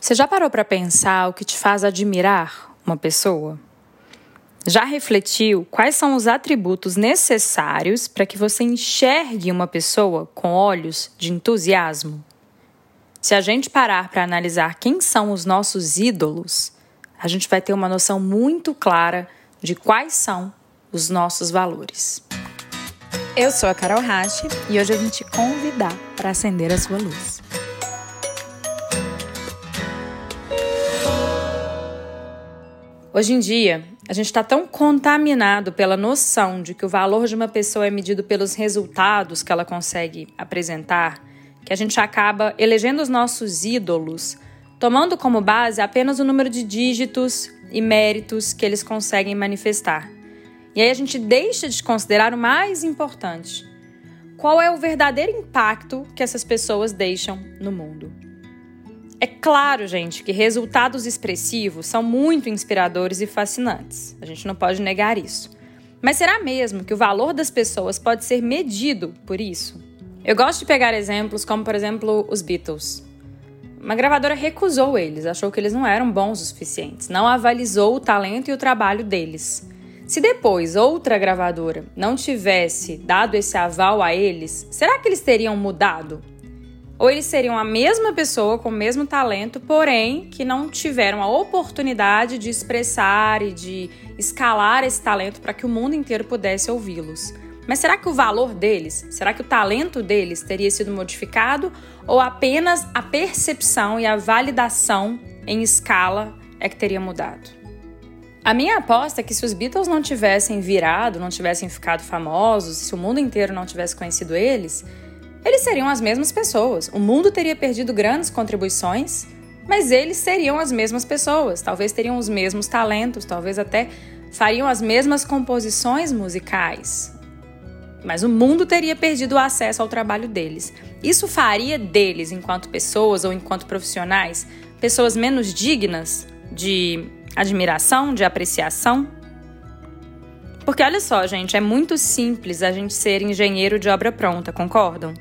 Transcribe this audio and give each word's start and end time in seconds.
Você 0.00 0.14
já 0.14 0.26
parou 0.26 0.48
para 0.48 0.64
pensar 0.64 1.28
o 1.28 1.32
que 1.34 1.44
te 1.44 1.58
faz 1.58 1.84
admirar 1.84 2.74
uma 2.86 2.96
pessoa? 2.96 3.60
Já 4.66 4.82
refletiu 4.84 5.66
quais 5.70 5.94
são 5.94 6.16
os 6.16 6.26
atributos 6.26 6.96
necessários 6.96 8.08
para 8.08 8.24
que 8.24 8.38
você 8.38 8.64
enxergue 8.64 9.52
uma 9.52 9.66
pessoa 9.66 10.24
com 10.34 10.52
olhos 10.54 11.10
de 11.18 11.30
entusiasmo? 11.30 12.24
Se 13.20 13.34
a 13.34 13.42
gente 13.42 13.68
parar 13.68 14.08
para 14.08 14.24
analisar 14.24 14.76
quem 14.76 15.02
são 15.02 15.32
os 15.32 15.44
nossos 15.44 15.98
ídolos, 15.98 16.72
a 17.18 17.28
gente 17.28 17.46
vai 17.46 17.60
ter 17.60 17.74
uma 17.74 17.88
noção 17.88 18.18
muito 18.18 18.74
clara 18.74 19.28
de 19.60 19.74
quais 19.74 20.14
são 20.14 20.50
os 20.90 21.10
nossos 21.10 21.50
valores. 21.50 22.24
Eu 23.36 23.50
sou 23.50 23.68
a 23.68 23.74
Carol 23.74 24.00
Rache 24.00 24.48
e 24.70 24.80
hoje 24.80 24.94
eu 24.94 24.98
vim 24.98 25.10
te 25.10 25.24
convidar 25.24 25.94
para 26.16 26.30
acender 26.30 26.72
a 26.72 26.78
sua 26.78 26.96
luz. 26.96 27.49
Hoje 33.12 33.32
em 33.32 33.40
dia, 33.40 33.82
a 34.08 34.12
gente 34.12 34.26
está 34.26 34.44
tão 34.44 34.68
contaminado 34.68 35.72
pela 35.72 35.96
noção 35.96 36.62
de 36.62 36.74
que 36.74 36.86
o 36.86 36.88
valor 36.88 37.26
de 37.26 37.34
uma 37.34 37.48
pessoa 37.48 37.84
é 37.84 37.90
medido 37.90 38.22
pelos 38.22 38.54
resultados 38.54 39.42
que 39.42 39.50
ela 39.50 39.64
consegue 39.64 40.28
apresentar, 40.38 41.20
que 41.64 41.72
a 41.72 41.76
gente 41.76 41.98
acaba 41.98 42.54
elegendo 42.56 43.02
os 43.02 43.08
nossos 43.08 43.64
ídolos, 43.64 44.38
tomando 44.78 45.18
como 45.18 45.40
base 45.40 45.80
apenas 45.80 46.20
o 46.20 46.24
número 46.24 46.48
de 46.48 46.62
dígitos 46.62 47.50
e 47.72 47.80
méritos 47.80 48.52
que 48.52 48.64
eles 48.64 48.84
conseguem 48.84 49.34
manifestar. 49.34 50.08
E 50.72 50.80
aí 50.80 50.88
a 50.88 50.94
gente 50.94 51.18
deixa 51.18 51.68
de 51.68 51.82
considerar 51.82 52.32
o 52.32 52.38
mais 52.38 52.84
importante: 52.84 53.68
qual 54.36 54.60
é 54.60 54.70
o 54.70 54.76
verdadeiro 54.76 55.32
impacto 55.32 56.06
que 56.14 56.22
essas 56.22 56.44
pessoas 56.44 56.92
deixam 56.92 57.36
no 57.60 57.72
mundo. 57.72 58.29
É 59.22 59.26
claro, 59.26 59.86
gente, 59.86 60.22
que 60.22 60.32
resultados 60.32 61.04
expressivos 61.04 61.84
são 61.84 62.02
muito 62.02 62.48
inspiradores 62.48 63.20
e 63.20 63.26
fascinantes. 63.26 64.16
A 64.18 64.24
gente 64.24 64.46
não 64.46 64.54
pode 64.54 64.80
negar 64.80 65.18
isso. 65.18 65.50
Mas 66.00 66.16
será 66.16 66.42
mesmo 66.42 66.82
que 66.82 66.94
o 66.94 66.96
valor 66.96 67.34
das 67.34 67.50
pessoas 67.50 67.98
pode 67.98 68.24
ser 68.24 68.40
medido 68.40 69.12
por 69.26 69.38
isso? 69.38 69.78
Eu 70.24 70.34
gosto 70.34 70.60
de 70.60 70.66
pegar 70.66 70.94
exemplos 70.94 71.44
como, 71.44 71.62
por 71.62 71.74
exemplo, 71.74 72.26
os 72.30 72.40
Beatles. 72.40 73.06
Uma 73.78 73.94
gravadora 73.94 74.34
recusou 74.34 74.96
eles, 74.96 75.26
achou 75.26 75.50
que 75.50 75.60
eles 75.60 75.74
não 75.74 75.86
eram 75.86 76.10
bons 76.10 76.40
o 76.40 76.44
suficientes, 76.44 77.10
não 77.10 77.26
avalizou 77.26 77.96
o 77.96 78.00
talento 78.00 78.48
e 78.48 78.52
o 78.54 78.58
trabalho 78.58 79.04
deles. 79.04 79.68
Se 80.06 80.20
depois 80.20 80.76
outra 80.76 81.18
gravadora 81.18 81.84
não 81.94 82.16
tivesse 82.16 82.96
dado 82.96 83.34
esse 83.34 83.56
aval 83.56 84.02
a 84.02 84.14
eles, 84.14 84.66
será 84.70 84.98
que 84.98 85.08
eles 85.08 85.20
teriam 85.20 85.56
mudado? 85.56 86.22
Ou 87.00 87.10
eles 87.10 87.24
seriam 87.24 87.56
a 87.56 87.64
mesma 87.64 88.12
pessoa 88.12 88.58
com 88.58 88.68
o 88.68 88.72
mesmo 88.72 89.06
talento, 89.06 89.58
porém 89.58 90.28
que 90.28 90.44
não 90.44 90.68
tiveram 90.68 91.22
a 91.22 91.26
oportunidade 91.26 92.36
de 92.36 92.50
expressar 92.50 93.40
e 93.40 93.52
de 93.52 93.88
escalar 94.18 94.84
esse 94.84 95.00
talento 95.00 95.40
para 95.40 95.54
que 95.54 95.64
o 95.64 95.68
mundo 95.68 95.94
inteiro 95.94 96.24
pudesse 96.24 96.70
ouvi-los. 96.70 97.32
Mas 97.66 97.78
será 97.78 97.96
que 97.96 98.06
o 98.06 98.12
valor 98.12 98.52
deles, 98.52 99.06
será 99.10 99.32
que 99.32 99.40
o 99.40 99.44
talento 99.44 100.02
deles 100.02 100.42
teria 100.42 100.70
sido 100.70 100.92
modificado 100.92 101.72
ou 102.06 102.20
apenas 102.20 102.86
a 102.92 103.00
percepção 103.00 103.98
e 103.98 104.04
a 104.04 104.16
validação 104.16 105.18
em 105.46 105.62
escala 105.62 106.38
é 106.60 106.68
que 106.68 106.76
teria 106.76 107.00
mudado? 107.00 107.48
A 108.44 108.52
minha 108.52 108.76
aposta 108.76 109.22
é 109.22 109.24
que 109.24 109.32
se 109.32 109.44
os 109.46 109.54
Beatles 109.54 109.88
não 109.88 110.02
tivessem 110.02 110.60
virado, 110.60 111.18
não 111.18 111.30
tivessem 111.30 111.68
ficado 111.70 112.02
famosos, 112.02 112.76
se 112.76 112.94
o 112.94 112.98
mundo 112.98 113.18
inteiro 113.18 113.54
não 113.54 113.64
tivesse 113.64 113.96
conhecido 113.96 114.36
eles, 114.36 114.84
eles 115.44 115.62
seriam 115.62 115.88
as 115.88 116.00
mesmas 116.00 116.30
pessoas. 116.30 116.88
O 116.92 116.98
mundo 116.98 117.30
teria 117.30 117.56
perdido 117.56 117.92
grandes 117.92 118.30
contribuições, 118.30 119.26
mas 119.66 119.90
eles 119.90 120.16
seriam 120.16 120.58
as 120.58 120.70
mesmas 120.70 121.04
pessoas. 121.04 121.62
Talvez 121.62 121.92
teriam 121.92 122.18
os 122.18 122.28
mesmos 122.28 122.66
talentos, 122.66 123.24
talvez 123.24 123.58
até 123.58 123.88
fariam 124.32 124.66
as 124.66 124.82
mesmas 124.82 125.24
composições 125.24 126.12
musicais. 126.12 127.14
Mas 128.04 128.22
o 128.22 128.28
mundo 128.28 128.64
teria 128.64 128.96
perdido 128.96 129.34
o 129.34 129.38
acesso 129.38 129.82
ao 129.82 129.88
trabalho 129.88 130.28
deles. 130.28 130.72
Isso 131.02 131.28
faria 131.28 131.78
deles, 131.78 132.32
enquanto 132.32 132.68
pessoas 132.68 133.24
ou 133.24 133.32
enquanto 133.32 133.66
profissionais, 133.66 134.46
pessoas 134.80 135.16
menos 135.16 135.52
dignas 135.52 136.26
de 136.52 137.06
admiração, 137.36 138.14
de 138.14 138.24
apreciação? 138.24 139.08
Porque 140.64 140.82
olha 140.82 141.00
só, 141.00 141.26
gente, 141.26 141.56
é 141.56 141.60
muito 141.60 141.96
simples 141.98 142.62
a 142.62 142.70
gente 142.70 142.94
ser 142.94 143.22
engenheiro 143.22 143.78
de 143.78 143.88
obra 143.88 144.12
pronta, 144.12 144.52
concordam? 144.52 145.14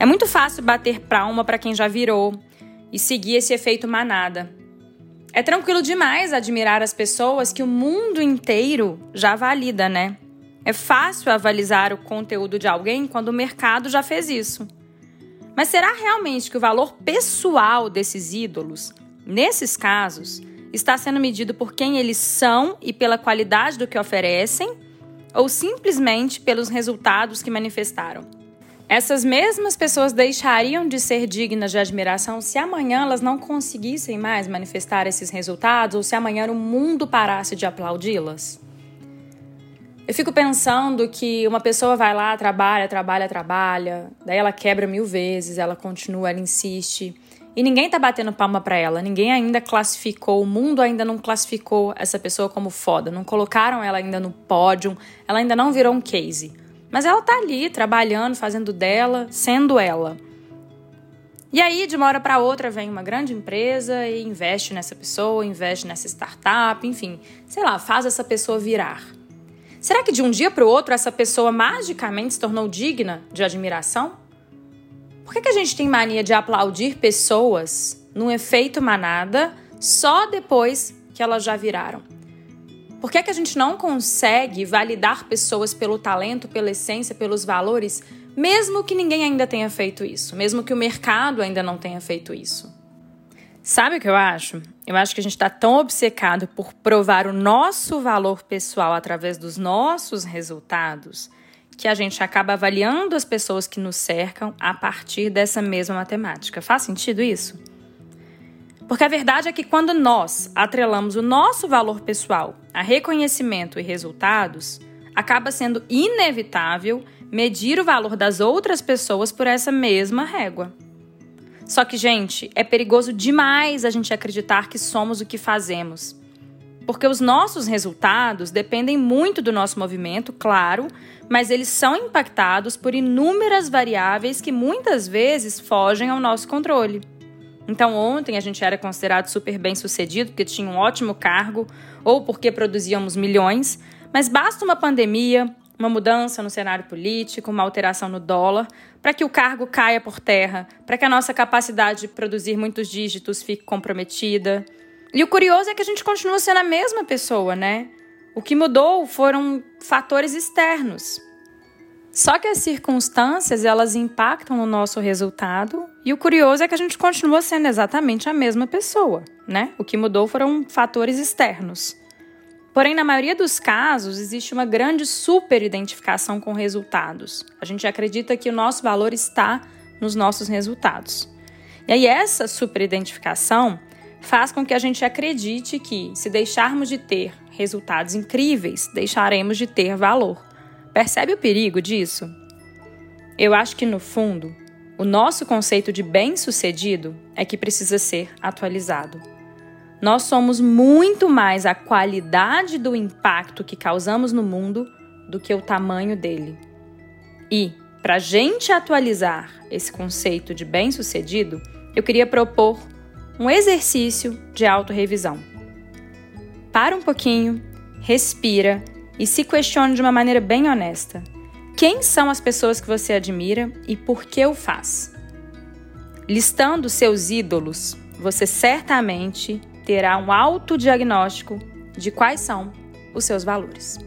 É 0.00 0.06
muito 0.06 0.26
fácil 0.26 0.62
bater 0.62 0.98
palma 0.98 1.44
para 1.44 1.58
quem 1.58 1.74
já 1.74 1.86
virou 1.86 2.32
e 2.90 2.98
seguir 2.98 3.36
esse 3.36 3.52
efeito 3.52 3.86
manada. 3.86 4.50
É 5.30 5.42
tranquilo 5.42 5.82
demais 5.82 6.32
admirar 6.32 6.82
as 6.82 6.94
pessoas 6.94 7.52
que 7.52 7.62
o 7.62 7.66
mundo 7.66 8.22
inteiro 8.22 8.98
já 9.12 9.36
valida, 9.36 9.90
né? 9.90 10.16
É 10.64 10.72
fácil 10.72 11.30
avalizar 11.30 11.92
o 11.92 11.98
conteúdo 11.98 12.58
de 12.58 12.66
alguém 12.66 13.06
quando 13.06 13.28
o 13.28 13.32
mercado 13.32 13.90
já 13.90 14.02
fez 14.02 14.30
isso. 14.30 14.66
Mas 15.54 15.68
será 15.68 15.92
realmente 15.92 16.50
que 16.50 16.56
o 16.56 16.60
valor 16.60 16.94
pessoal 17.04 17.90
desses 17.90 18.32
ídolos, 18.32 18.94
nesses 19.26 19.76
casos, 19.76 20.40
está 20.72 20.96
sendo 20.96 21.20
medido 21.20 21.52
por 21.52 21.74
quem 21.74 21.98
eles 21.98 22.16
são 22.16 22.78
e 22.80 22.90
pela 22.90 23.18
qualidade 23.18 23.76
do 23.76 23.86
que 23.86 23.98
oferecem, 23.98 24.78
ou 25.34 25.46
simplesmente 25.46 26.40
pelos 26.40 26.70
resultados 26.70 27.42
que 27.42 27.50
manifestaram? 27.50 28.39
Essas 28.90 29.24
mesmas 29.24 29.76
pessoas 29.76 30.12
deixariam 30.12 30.88
de 30.88 30.98
ser 30.98 31.24
dignas 31.24 31.70
de 31.70 31.78
admiração 31.78 32.40
se 32.40 32.58
amanhã 32.58 33.02
elas 33.02 33.20
não 33.20 33.38
conseguissem 33.38 34.18
mais 34.18 34.48
manifestar 34.48 35.06
esses 35.06 35.30
resultados 35.30 35.94
ou 35.94 36.02
se 36.02 36.16
amanhã 36.16 36.50
o 36.50 36.56
mundo 36.56 37.06
parasse 37.06 37.54
de 37.54 37.64
aplaudi-las? 37.64 38.60
Eu 40.08 40.12
fico 40.12 40.32
pensando 40.32 41.08
que 41.08 41.46
uma 41.46 41.60
pessoa 41.60 41.94
vai 41.94 42.12
lá, 42.12 42.36
trabalha, 42.36 42.88
trabalha, 42.88 43.28
trabalha, 43.28 44.10
daí 44.26 44.36
ela 44.36 44.50
quebra 44.50 44.88
mil 44.88 45.06
vezes, 45.06 45.56
ela 45.56 45.76
continua, 45.76 46.28
ela 46.28 46.40
insiste. 46.40 47.14
E 47.54 47.62
ninguém 47.62 47.88
tá 47.88 47.96
batendo 47.96 48.32
palma 48.32 48.60
para 48.60 48.76
ela, 48.76 49.00
ninguém 49.00 49.30
ainda 49.30 49.60
classificou, 49.60 50.42
o 50.42 50.46
mundo 50.46 50.82
ainda 50.82 51.04
não 51.04 51.16
classificou 51.16 51.94
essa 51.96 52.18
pessoa 52.18 52.48
como 52.48 52.70
foda, 52.70 53.08
não 53.08 53.22
colocaram 53.22 53.84
ela 53.84 53.98
ainda 53.98 54.18
no 54.18 54.32
pódio, 54.32 54.98
ela 55.28 55.38
ainda 55.38 55.54
não 55.54 55.70
virou 55.70 55.94
um 55.94 56.00
case. 56.00 56.58
Mas 56.90 57.04
ela 57.04 57.22
tá 57.22 57.34
ali 57.38 57.70
trabalhando, 57.70 58.34
fazendo 58.34 58.72
dela, 58.72 59.26
sendo 59.30 59.78
ela. 59.78 60.16
E 61.52 61.60
aí, 61.60 61.86
de 61.86 61.96
uma 61.96 62.06
hora 62.06 62.20
para 62.20 62.38
outra, 62.38 62.70
vem 62.70 62.88
uma 62.88 63.02
grande 63.02 63.32
empresa 63.32 64.06
e 64.06 64.22
investe 64.22 64.72
nessa 64.72 64.94
pessoa, 64.94 65.44
investe 65.44 65.86
nessa 65.86 66.06
startup, 66.06 66.86
enfim, 66.86 67.20
sei 67.46 67.62
lá, 67.62 67.78
faz 67.78 68.06
essa 68.06 68.22
pessoa 68.22 68.58
virar. 68.58 69.02
Será 69.80 70.02
que 70.02 70.12
de 70.12 70.22
um 70.22 70.30
dia 70.30 70.50
para 70.50 70.64
o 70.64 70.68
outro 70.68 70.94
essa 70.94 71.10
pessoa 71.10 71.50
magicamente 71.50 72.34
se 72.34 72.40
tornou 72.40 72.68
digna 72.68 73.22
de 73.32 73.42
admiração? 73.42 74.12
Por 75.24 75.32
que, 75.32 75.40
que 75.40 75.48
a 75.48 75.52
gente 75.52 75.74
tem 75.74 75.88
mania 75.88 76.22
de 76.22 76.32
aplaudir 76.32 76.96
pessoas 76.96 78.00
num 78.14 78.30
efeito 78.30 78.80
manada 78.82 79.52
só 79.80 80.26
depois 80.26 80.94
que 81.14 81.22
elas 81.22 81.42
já 81.42 81.56
viraram? 81.56 82.02
Por 83.00 83.10
que, 83.10 83.18
é 83.18 83.22
que 83.22 83.30
a 83.30 83.34
gente 83.34 83.56
não 83.56 83.76
consegue 83.76 84.64
validar 84.64 85.24
pessoas 85.24 85.72
pelo 85.72 85.98
talento, 85.98 86.46
pela 86.46 86.70
essência, 86.70 87.14
pelos 87.14 87.44
valores, 87.44 88.02
mesmo 88.36 88.84
que 88.84 88.94
ninguém 88.94 89.24
ainda 89.24 89.46
tenha 89.46 89.70
feito 89.70 90.04
isso, 90.04 90.36
mesmo 90.36 90.62
que 90.62 90.72
o 90.72 90.76
mercado 90.76 91.40
ainda 91.40 91.62
não 91.62 91.78
tenha 91.78 92.00
feito 92.00 92.34
isso? 92.34 92.78
Sabe 93.62 93.96
o 93.96 94.00
que 94.00 94.08
eu 94.08 94.16
acho? 94.16 94.62
Eu 94.86 94.96
acho 94.96 95.14
que 95.14 95.20
a 95.20 95.22
gente 95.22 95.32
está 95.32 95.48
tão 95.48 95.76
obcecado 95.76 96.46
por 96.48 96.74
provar 96.74 97.26
o 97.26 97.32
nosso 97.32 98.00
valor 98.00 98.42
pessoal 98.42 98.92
através 98.92 99.38
dos 99.38 99.56
nossos 99.56 100.24
resultados 100.24 101.30
que 101.76 101.88
a 101.88 101.94
gente 101.94 102.22
acaba 102.22 102.52
avaliando 102.52 103.16
as 103.16 103.24
pessoas 103.24 103.66
que 103.66 103.80
nos 103.80 103.96
cercam 103.96 104.54
a 104.60 104.74
partir 104.74 105.30
dessa 105.30 105.62
mesma 105.62 105.94
matemática. 105.94 106.60
Faz 106.60 106.82
sentido 106.82 107.22
isso? 107.22 107.58
Porque 108.90 109.04
a 109.04 109.08
verdade 109.08 109.46
é 109.46 109.52
que 109.52 109.62
quando 109.62 109.94
nós 109.94 110.50
atrelamos 110.52 111.14
o 111.14 111.22
nosso 111.22 111.68
valor 111.68 112.00
pessoal 112.00 112.56
a 112.74 112.82
reconhecimento 112.82 113.78
e 113.78 113.84
resultados, 113.84 114.80
acaba 115.14 115.52
sendo 115.52 115.84
inevitável 115.88 117.04
medir 117.30 117.78
o 117.78 117.84
valor 117.84 118.16
das 118.16 118.40
outras 118.40 118.82
pessoas 118.82 119.30
por 119.30 119.46
essa 119.46 119.70
mesma 119.70 120.24
régua. 120.24 120.74
Só 121.64 121.84
que, 121.84 121.96
gente, 121.96 122.50
é 122.52 122.64
perigoso 122.64 123.12
demais 123.12 123.84
a 123.84 123.90
gente 123.90 124.12
acreditar 124.12 124.68
que 124.68 124.76
somos 124.76 125.20
o 125.20 125.24
que 125.24 125.38
fazemos. 125.38 126.16
Porque 126.84 127.06
os 127.06 127.20
nossos 127.20 127.68
resultados 127.68 128.50
dependem 128.50 128.96
muito 128.96 129.40
do 129.40 129.52
nosso 129.52 129.78
movimento, 129.78 130.32
claro, 130.32 130.88
mas 131.28 131.48
eles 131.48 131.68
são 131.68 131.94
impactados 131.94 132.76
por 132.76 132.92
inúmeras 132.92 133.68
variáveis 133.68 134.40
que 134.40 134.50
muitas 134.50 135.06
vezes 135.06 135.60
fogem 135.60 136.10
ao 136.10 136.18
nosso 136.18 136.48
controle. 136.48 137.00
Então, 137.70 137.94
ontem 137.94 138.36
a 138.36 138.40
gente 138.40 138.64
era 138.64 138.76
considerado 138.76 139.28
super 139.28 139.56
bem 139.56 139.76
sucedido 139.76 140.32
porque 140.32 140.44
tinha 140.44 140.68
um 140.68 140.76
ótimo 140.76 141.14
cargo 141.14 141.68
ou 142.02 142.24
porque 142.24 142.50
produzíamos 142.50 143.14
milhões, 143.14 143.78
mas 144.12 144.28
basta 144.28 144.64
uma 144.64 144.74
pandemia, 144.74 145.54
uma 145.78 145.88
mudança 145.88 146.42
no 146.42 146.50
cenário 146.50 146.86
político, 146.86 147.48
uma 147.52 147.62
alteração 147.62 148.08
no 148.08 148.18
dólar, 148.18 148.66
para 149.00 149.14
que 149.14 149.22
o 149.22 149.28
cargo 149.28 149.68
caia 149.68 150.00
por 150.00 150.18
terra, 150.18 150.66
para 150.84 150.98
que 150.98 151.04
a 151.04 151.08
nossa 151.08 151.32
capacidade 151.32 152.00
de 152.00 152.08
produzir 152.08 152.56
muitos 152.56 152.88
dígitos 152.88 153.40
fique 153.40 153.62
comprometida. 153.62 154.64
E 155.14 155.22
o 155.22 155.28
curioso 155.28 155.70
é 155.70 155.74
que 155.74 155.82
a 155.82 155.84
gente 155.84 156.02
continua 156.02 156.40
sendo 156.40 156.58
a 156.58 156.64
mesma 156.64 157.04
pessoa, 157.04 157.54
né? 157.54 157.86
O 158.34 158.42
que 158.42 158.56
mudou 158.56 159.06
foram 159.06 159.62
fatores 159.80 160.34
externos. 160.34 161.20
Só 162.10 162.36
que 162.36 162.48
as 162.48 162.58
circunstâncias, 162.58 163.64
elas 163.64 163.94
impactam 163.94 164.56
no 164.56 164.66
nosso 164.66 164.98
resultado, 164.98 165.86
e 166.04 166.12
o 166.12 166.16
curioso 166.16 166.62
é 166.62 166.68
que 166.68 166.74
a 166.74 166.78
gente 166.78 166.96
continua 166.96 167.42
sendo 167.42 167.68
exatamente 167.68 168.28
a 168.28 168.32
mesma 168.32 168.66
pessoa, 168.66 169.22
né? 169.46 169.72
O 169.76 169.84
que 169.84 169.96
mudou 169.96 170.26
foram 170.26 170.64
fatores 170.68 171.18
externos. 171.18 171.96
Porém, 172.72 172.94
na 172.94 173.04
maioria 173.04 173.34
dos 173.34 173.58
casos, 173.58 174.18
existe 174.18 174.54
uma 174.54 174.64
grande 174.64 175.04
superidentificação 175.04 176.40
com 176.40 176.52
resultados. 176.52 177.44
A 177.60 177.64
gente 177.64 177.86
acredita 177.86 178.36
que 178.36 178.48
o 178.48 178.52
nosso 178.52 178.82
valor 178.82 179.12
está 179.12 179.60
nos 180.00 180.14
nossos 180.14 180.48
resultados. 180.48 181.28
E 181.86 181.92
aí, 181.92 182.06
essa 182.06 182.46
superidentificação 182.46 183.78
faz 184.20 184.52
com 184.52 184.64
que 184.64 184.72
a 184.72 184.78
gente 184.78 185.04
acredite 185.04 185.78
que, 185.78 186.12
se 186.14 186.30
deixarmos 186.30 186.88
de 186.88 186.96
ter 186.96 187.34
resultados 187.50 188.14
incríveis, 188.14 188.88
deixaremos 188.94 189.58
de 189.58 189.66
ter 189.66 189.96
valor. 189.96 190.42
Percebe 190.94 191.34
o 191.34 191.38
perigo 191.38 191.82
disso? 191.82 192.30
Eu 193.36 193.52
acho 193.52 193.74
que, 193.74 193.84
no 193.84 193.98
fundo, 193.98 194.54
o 195.00 195.04
nosso 195.06 195.46
conceito 195.46 195.90
de 195.90 196.02
bem-sucedido 196.02 197.16
é 197.34 197.42
que 197.42 197.56
precisa 197.56 197.98
ser 197.98 198.28
atualizado. 198.38 199.18
Nós 199.98 200.24
somos 200.24 200.60
muito 200.60 201.26
mais 201.26 201.64
a 201.64 201.74
qualidade 201.74 202.76
do 202.76 202.94
impacto 202.94 203.64
que 203.64 203.76
causamos 203.76 204.30
no 204.30 204.42
mundo 204.42 204.86
do 205.26 205.40
que 205.40 205.54
o 205.54 205.62
tamanho 205.62 206.14
dele. 206.14 206.58
E, 207.50 207.72
para 208.02 208.16
a 208.16 208.18
gente 208.18 208.72
atualizar 208.72 209.50
esse 209.70 209.90
conceito 209.90 210.52
de 210.52 210.66
bem-sucedido, 210.66 211.62
eu 211.96 212.02
queria 212.02 212.26
propor 212.26 212.78
um 213.38 213.48
exercício 213.48 214.38
de 214.52 214.66
autorrevisão. 214.66 215.38
Para 216.70 216.94
um 216.94 217.00
pouquinho, 217.00 217.62
respira 218.02 218.84
e 219.18 219.26
se 219.26 219.44
questione 219.44 219.94
de 219.94 220.02
uma 220.02 220.12
maneira 220.12 220.42
bem 220.42 220.68
honesta. 220.68 221.24
Quem 221.80 222.02
são 222.02 222.28
as 222.28 222.42
pessoas 222.42 222.78
que 222.78 222.86
você 222.86 223.14
admira 223.14 223.72
e 223.88 223.96
por 223.96 224.26
que 224.26 224.44
o 224.44 224.52
faz? 224.52 225.14
Listando 226.28 226.90
seus 226.90 227.30
ídolos, 227.30 227.96
você 228.18 228.46
certamente 228.46 229.58
terá 229.86 230.18
um 230.18 230.30
autodiagnóstico 230.30 231.58
de 231.96 232.10
quais 232.10 232.40
são 232.40 232.70
os 233.14 233.24
seus 233.24 233.44
valores. 233.44 233.98